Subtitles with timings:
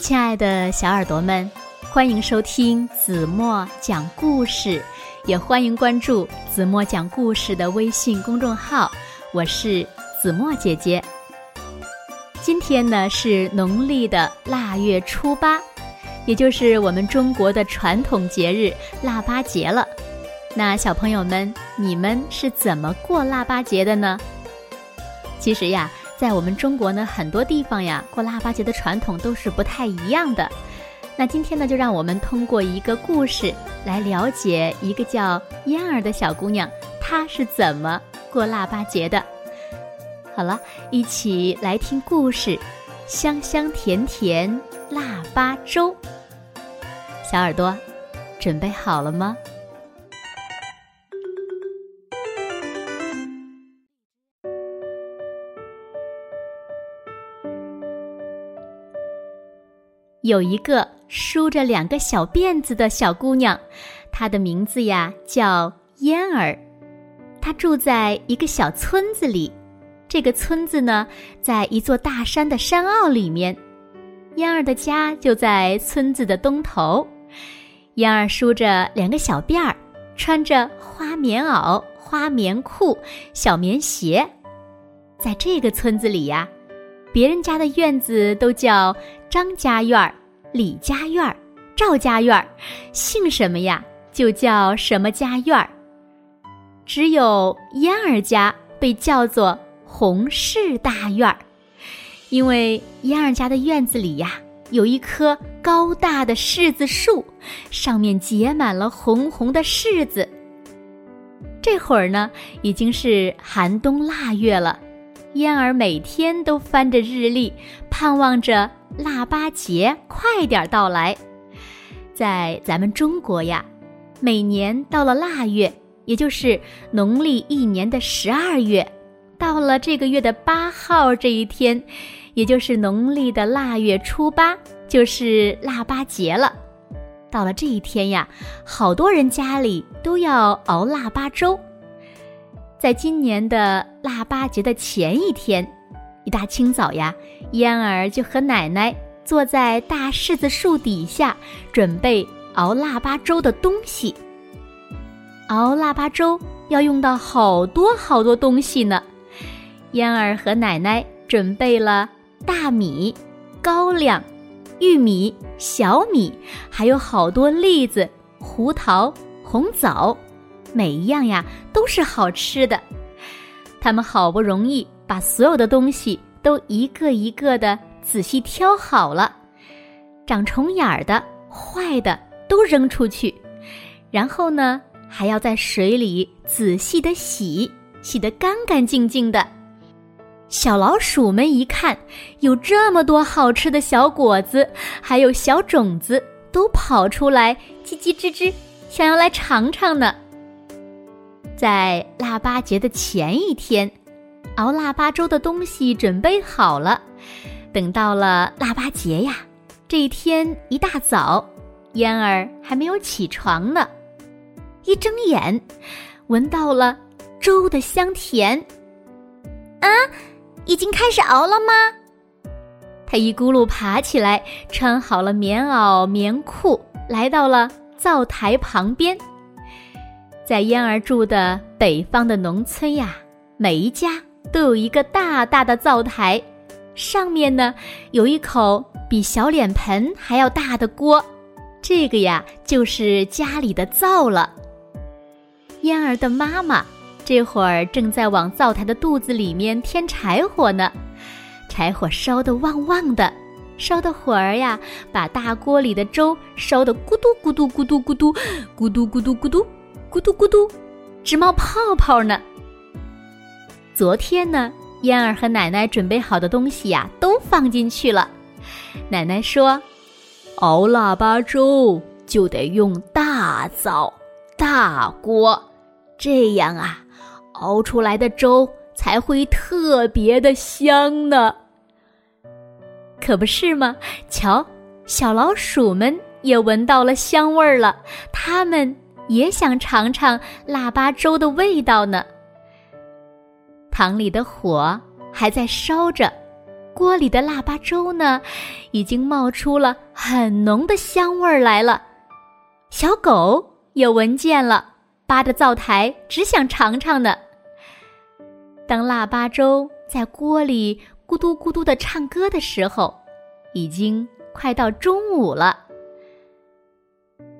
[0.00, 1.48] 亲爱的小耳朵们，
[1.90, 4.82] 欢迎收听子墨讲故事，
[5.26, 8.90] 也欢迎关注子墨讲故事的微信公众号。
[9.32, 9.86] 我是
[10.20, 11.02] 子墨姐姐。
[12.40, 15.60] 今天呢是农历的腊月初八，
[16.24, 18.72] 也就是我们中国的传统节日
[19.02, 19.86] 腊八节了。
[20.56, 24.18] 那小朋友们，你们是怎么过腊八节的呢？
[25.38, 25.90] 其实呀。
[26.20, 30.46] 在我们中国呢，很多地方呀，过腊八节的传统都是不太一样的。
[31.16, 33.54] 那今天呢，就让我们通过一个故事
[33.86, 36.68] 来了解一个叫嫣儿的小姑娘，
[37.00, 37.98] 她是怎么
[38.30, 39.24] 过腊八节的。
[40.36, 40.60] 好了，
[40.90, 42.58] 一起来听故事，
[43.06, 44.60] 香香甜甜
[44.90, 45.96] 腊八粥。
[47.24, 47.74] 小耳朵，
[48.38, 49.34] 准备好了吗？
[60.30, 63.58] 有一个梳着两个小辫子的小姑娘，
[64.12, 66.56] 她的名字呀叫嫣儿。
[67.40, 69.50] 她住在一个小村子里，
[70.06, 71.04] 这个村子呢
[71.40, 73.56] 在一座大山的山坳里面。
[74.36, 77.04] 嫣儿的家就在村子的东头。
[77.94, 79.74] 嫣儿梳着两个小辫儿，
[80.14, 82.96] 穿着花棉袄、花棉裤、
[83.34, 84.24] 小棉鞋，
[85.18, 86.48] 在这个村子里呀。
[87.12, 88.94] 别人家的院子都叫
[89.28, 90.14] 张家院儿、
[90.52, 91.34] 李家院、
[91.76, 92.46] 赵家院，
[92.92, 95.68] 姓什么呀就叫什么家院。
[96.84, 101.34] 只有嫣儿家被叫做洪氏大院，
[102.30, 104.32] 因为嫣儿家的院子里呀
[104.70, 107.24] 有一棵高大的柿子树，
[107.70, 110.28] 上面结满了红红的柿子。
[111.62, 112.28] 这会儿呢，
[112.62, 114.78] 已经是寒冬腊月了。
[115.34, 117.52] 嫣儿每天都翻着日历，
[117.88, 121.16] 盼望着腊八节快点到来。
[122.12, 123.64] 在咱们中国呀，
[124.20, 125.72] 每年到了腊月，
[126.04, 126.60] 也就是
[126.90, 128.86] 农历一年的十二月，
[129.38, 131.82] 到了这个月的八号这一天，
[132.34, 134.56] 也就是农历的腊月初八，
[134.86, 136.52] 就是腊八节了。
[137.30, 138.28] 到了这一天呀，
[138.66, 141.58] 好多人家里都要熬腊八粥。
[142.78, 145.66] 在今年的腊八节的前一天，
[146.24, 147.14] 一大清早呀，
[147.52, 148.94] 燕儿就和奶奶
[149.24, 151.36] 坐在大柿子树底下，
[151.72, 154.14] 准备熬腊八粥的东西。
[155.48, 156.38] 熬腊八粥
[156.68, 159.02] 要用到好多好多东西呢。
[159.92, 162.08] 燕儿和奶奶准备了
[162.46, 163.12] 大米、
[163.60, 164.22] 高粱、
[164.78, 166.32] 玉米、小米，
[166.70, 169.12] 还有好多栗子、胡桃、
[169.42, 170.16] 红枣。
[170.72, 172.80] 每一样呀都是好吃的，
[173.80, 179.34] 他们好不容易把所有的东西都一个一个的仔细挑好了，
[180.26, 182.18] 长虫眼儿的、坏的
[182.48, 183.34] 都扔出去，
[184.10, 187.70] 然后呢还要在水里仔细的洗，
[188.02, 189.46] 洗得干干净净的。
[190.48, 191.96] 小老鼠们一看
[192.40, 194.68] 有这么多好吃的小果子，
[195.00, 196.20] 还有小种子，
[196.50, 198.52] 都跑出来叽叽吱吱，
[198.88, 200.14] 想要来尝尝呢。
[201.56, 203.88] 在腊八节的前一天，
[204.56, 207.00] 熬腊八粥的东西准备好了。
[207.72, 209.36] 等到了腊八节呀，
[209.86, 211.48] 这一天一大早，
[211.92, 213.88] 嫣儿还没有起床呢，
[214.84, 215.60] 一睁眼，
[216.26, 216.96] 闻到了
[217.40, 218.58] 粥的香甜。
[219.80, 219.88] 啊，
[220.66, 221.72] 已经开始熬了吗？
[223.06, 229.16] 他一咕噜爬起来，穿好了棉袄、棉裤，来到了灶台旁边。
[230.44, 233.16] 在嫣儿住的北方的农村呀，
[233.56, 234.08] 每一家
[234.52, 236.42] 都有一个大大的灶台，
[236.94, 237.74] 上面呢
[238.10, 241.24] 有一口比小脸盆还要大的锅，
[241.80, 244.52] 这个呀就是家里的灶了。
[245.82, 246.84] 燕儿的妈妈
[247.24, 250.92] 这会儿正在往灶台的肚子里面添柴火呢，
[251.68, 253.32] 柴火烧得旺旺的，
[253.78, 254.78] 烧的火儿呀，
[255.10, 258.32] 把大锅里的粥烧得咕嘟咕嘟咕嘟咕嘟
[258.76, 259.66] 咕嘟咕嘟咕嘟。
[260.10, 260.68] 咕嘟咕嘟，
[261.22, 262.40] 直冒泡泡呢。
[264.00, 268.26] 昨天呢，燕儿和奶奶准备好的东西呀，都放进去了。
[269.10, 269.78] 奶奶说
[270.56, 274.10] ：“熬腊八粥就得用大灶、
[274.56, 275.62] 大锅，
[276.16, 277.04] 这样啊，
[277.52, 281.54] 熬出来的粥才会特别的香呢。”
[283.20, 283.94] 可不是吗？
[284.30, 284.64] 瞧，
[285.04, 287.94] 小老鼠们也闻到了香味儿了，
[288.32, 288.96] 它们。
[289.28, 292.24] 也想尝尝腊八粥的味道呢。
[293.90, 295.00] 堂里的火
[295.32, 296.32] 还在烧着，
[296.94, 298.40] 锅里的腊八粥呢，
[298.90, 302.02] 已经冒出了很浓的香味儿来了。
[302.90, 304.84] 小狗也闻见了，
[305.26, 307.36] 扒着灶台只想尝尝呢。
[308.88, 313.14] 当腊八粥在锅里咕嘟咕嘟的唱歌的时候，
[313.72, 315.78] 已经快到中午了。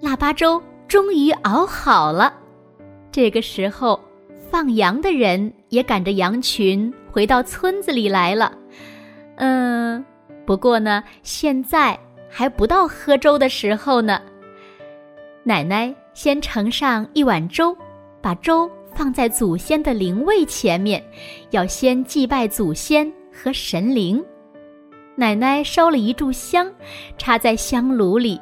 [0.01, 2.35] 腊八粥终于熬好了，
[3.13, 4.01] 这个时候，
[4.51, 8.53] 放羊的人也赶着羊群回到村子里来了。
[9.37, 10.05] 嗯，
[10.45, 11.99] 不过呢，现在
[12.29, 14.21] 还不到喝粥的时候呢。
[15.45, 17.77] 奶奶先盛上一碗粥，
[18.21, 18.71] 把粥。
[18.93, 21.03] 放在祖先的灵位前面，
[21.51, 24.23] 要先祭拜祖先和神灵。
[25.15, 26.71] 奶奶烧了一炷香，
[27.17, 28.39] 插在香炉里，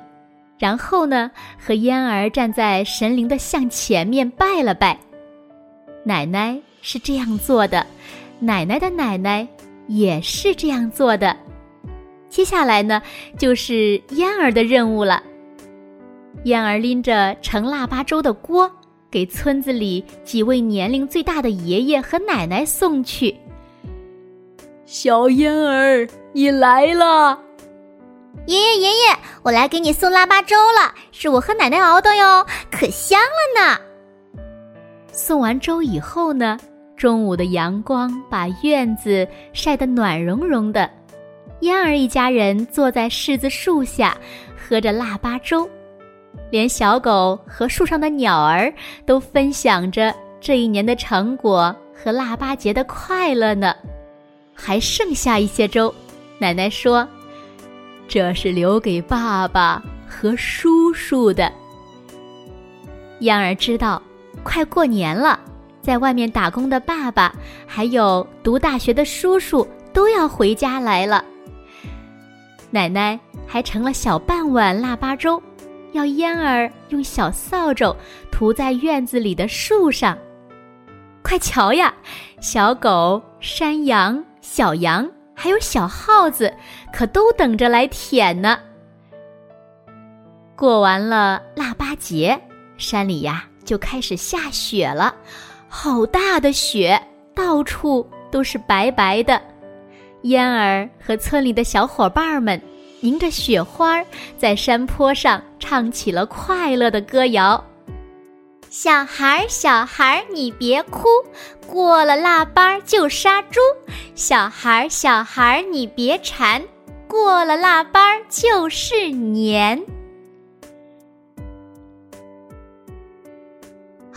[0.59, 4.99] 然后呢，和嫣儿站在神灵的像前面拜了拜。
[6.09, 7.87] 奶奶是这样做的，
[8.41, 9.47] 奶奶的奶奶
[9.89, 11.37] 也是这样做的。
[12.31, 13.03] 接下来呢，
[13.37, 15.23] 就是燕儿的任务了。
[16.45, 18.71] 燕儿拎着盛腊八粥的锅。
[19.11, 23.35] 给村子里几位年龄最大的爷爷和奶奶送去。
[24.85, 27.39] 小燕儿，你来了！
[28.47, 33.88] 爷爷，爷爷，我来给你送腊八粥了，是我和奶奶熬的哟，可香了呢。
[35.19, 36.57] 送完粥以后呢，
[36.97, 40.89] 中午的阳光把院子晒得暖融融的，
[41.63, 44.17] 燕儿一家人坐在柿子树下，
[44.57, 45.69] 喝着腊八粥。
[46.53, 48.73] 连小狗和树上的鸟儿
[49.05, 53.75] 都分享着这一年的成果和腊八节的快乐呢。
[54.55, 55.93] 还剩下一些粥，
[56.39, 57.07] 奶奶说
[58.07, 61.53] ：“这是留给爸爸和叔叔的。”
[63.19, 64.01] 燕儿知道，
[64.45, 65.39] 快过年了，
[65.81, 67.35] 在外面打工的爸爸
[67.67, 71.25] 还有读大学的叔叔都要回家来了。
[72.71, 75.43] 奶奶还盛了小半碗腊八粥。
[75.93, 77.97] 要嫣儿用小扫帚
[78.31, 80.17] 涂在院子里的树上，
[81.23, 81.93] 快瞧呀！
[82.43, 86.53] 小狗、山羊、小羊，还有小耗子，
[86.93, 88.59] 可都等着来舔呢。
[90.55, 92.39] 过完了腊八节，
[92.77, 95.15] 山里呀就开始下雪了，
[95.69, 96.99] 好大的雪，
[97.35, 99.39] 到处都是白白的。
[100.23, 102.59] 燕儿和村里的小伙伴们。
[103.03, 104.03] 迎着雪花，
[104.37, 107.65] 在山坡上唱起了快乐的歌谣。
[108.71, 111.07] 小孩儿，小孩儿，你别哭，
[111.69, 113.61] 过了腊八就杀猪。
[114.17, 116.61] 小孩儿，小孩儿，你别馋，
[117.07, 119.81] 过了腊八就是年。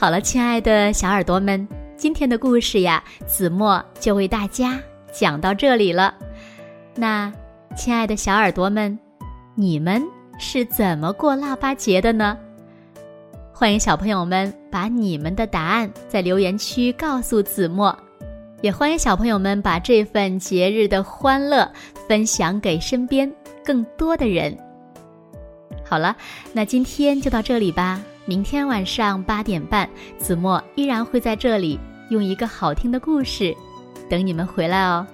[0.02, 4.82] 好了，亲爱的小耳朵们，今天的故事呀，子墨就为大家
[5.12, 6.16] 讲到这里了。
[6.96, 7.32] 那。
[7.78, 8.98] 亲爱的小耳朵们，
[9.54, 10.04] 你们
[10.40, 12.36] 是怎么过腊八节的呢？
[13.54, 17.96] 欢迎小朋友们把你们的答案在留言区告诉子墨，
[18.62, 21.72] 也欢迎小朋友们把这份节日的欢乐
[22.10, 23.32] 分享给身边
[23.64, 24.58] 更多的人。
[25.86, 26.18] 好了，
[26.52, 28.02] 那今天就到这里吧。
[28.32, 31.78] 明天晚上八点半，子墨依然会在这里
[32.12, 33.54] 用一个好听的故事
[34.10, 35.06] 等你们回来哦。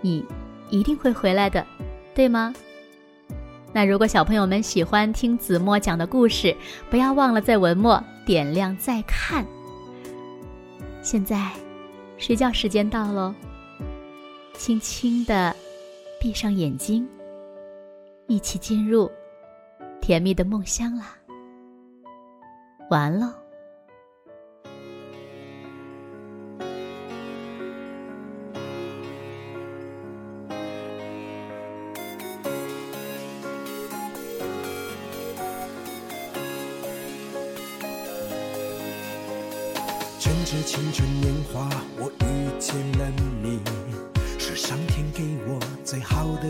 [0.00, 0.24] 你。
[0.70, 1.66] 一定会回来的，
[2.14, 2.54] 对吗？
[3.74, 6.56] 那如果小朋友们喜欢听子墨讲的故事，
[6.88, 9.44] 不要忘了在文末点亮再看。
[11.02, 11.50] 现在，
[12.16, 13.34] 睡觉时间到喽，
[14.54, 15.54] 轻轻的
[16.18, 17.06] 闭上眼睛，
[18.28, 19.10] 一起进入
[20.00, 21.16] 甜蜜的梦乡啦。
[22.90, 23.36] 完了。
[40.18, 43.08] 趁着青春年华，我遇见了
[43.40, 43.60] 你，
[44.36, 46.48] 是上天给我最好的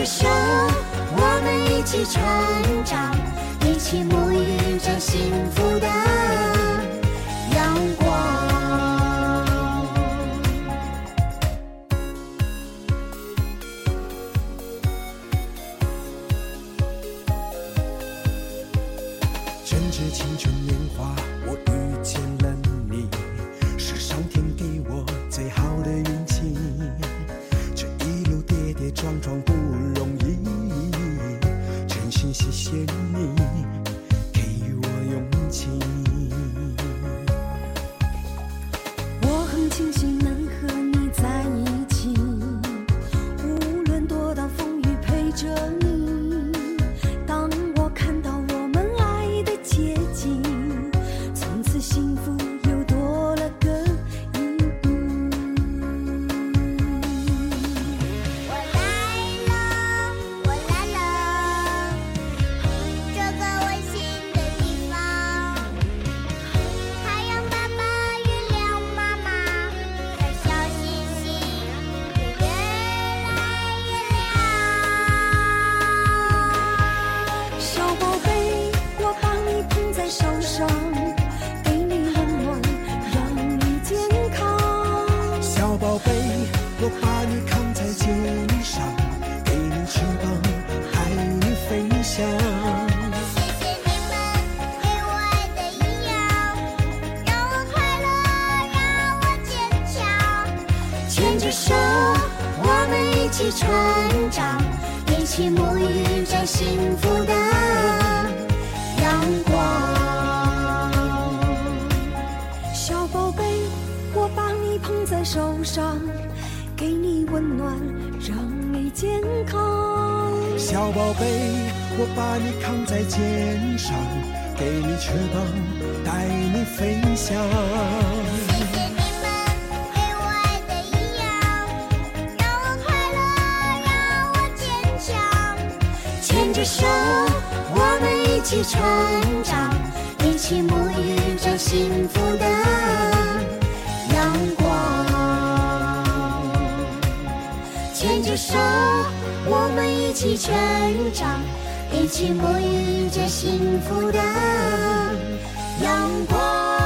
[0.00, 2.22] 着手，我们一起成
[2.86, 3.14] 长，
[3.66, 5.86] 一起沐浴着幸福的
[7.54, 8.08] 阳光。
[19.66, 21.14] 趁着青春年华，
[21.44, 22.56] 我遇见了
[22.88, 23.06] 你，
[23.76, 26.56] 是上天给我最好的运气。
[27.74, 29.38] 这一路跌跌撞撞
[32.70, 33.29] 心谢谢你
[101.10, 103.68] 牵着手，我们一起成
[104.30, 104.62] 长，
[105.08, 107.32] 一起沐浴着幸福的
[109.02, 109.52] 阳光。
[112.72, 113.42] 小宝贝，
[114.14, 115.98] 我把你捧在手上，
[116.76, 117.76] 给你温暖，
[118.20, 118.38] 让
[118.72, 120.32] 你健康。
[120.56, 121.26] 小宝贝，
[121.98, 123.96] 我把你扛在肩上，
[124.56, 125.42] 给你翅膀，
[126.04, 127.36] 带你飞翔。
[136.64, 136.86] 手
[137.72, 138.80] 我们一起成
[139.42, 139.74] 长
[140.24, 142.44] 一起沐浴着幸福的
[144.14, 145.06] 阳光
[147.94, 148.54] 牵着手
[149.46, 150.52] 我们一起成
[151.14, 151.40] 长
[151.92, 154.18] 一起沐浴着幸福的
[155.82, 156.79] 阳光。